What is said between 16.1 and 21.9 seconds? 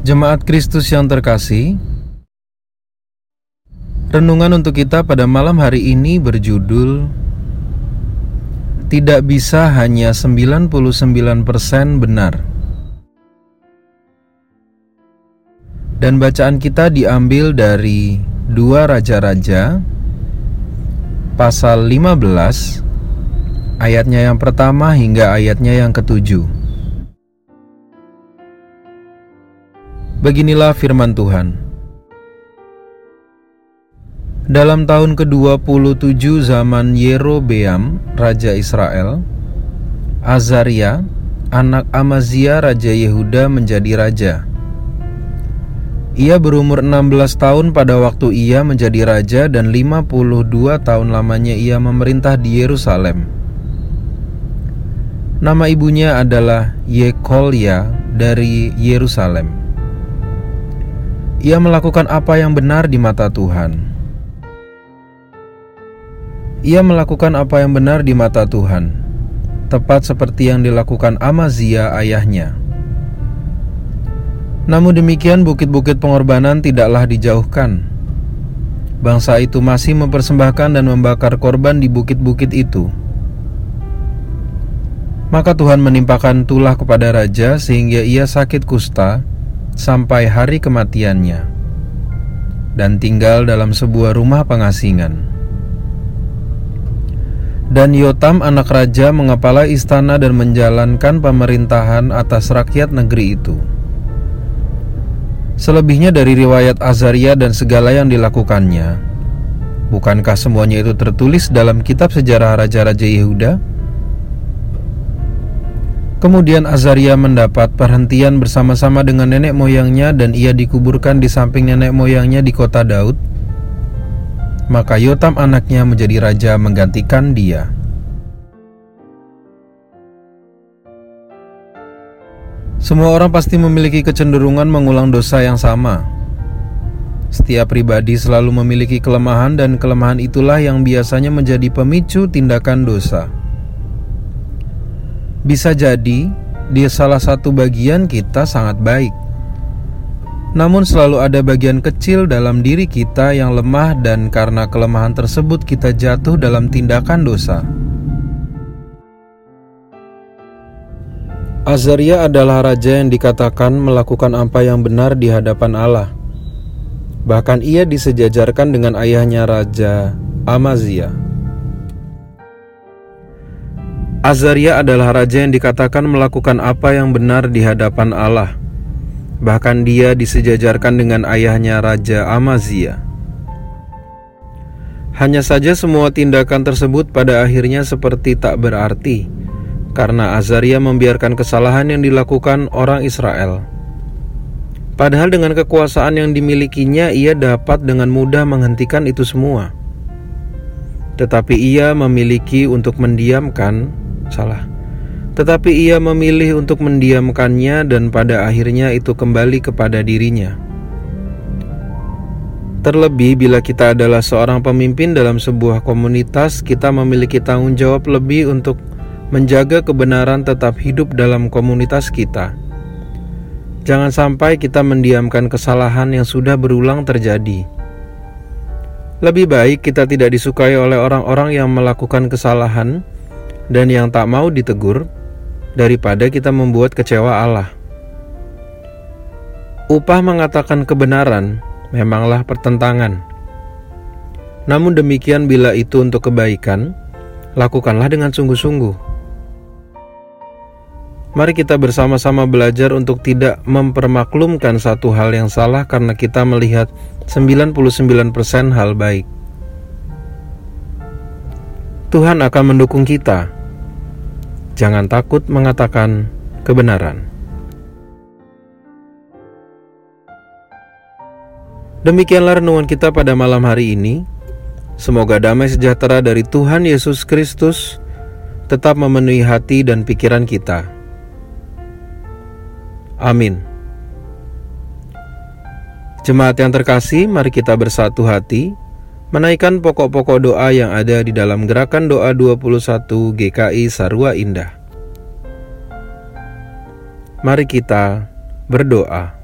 bacaan kita diambil dari dua Raja-Raja pasal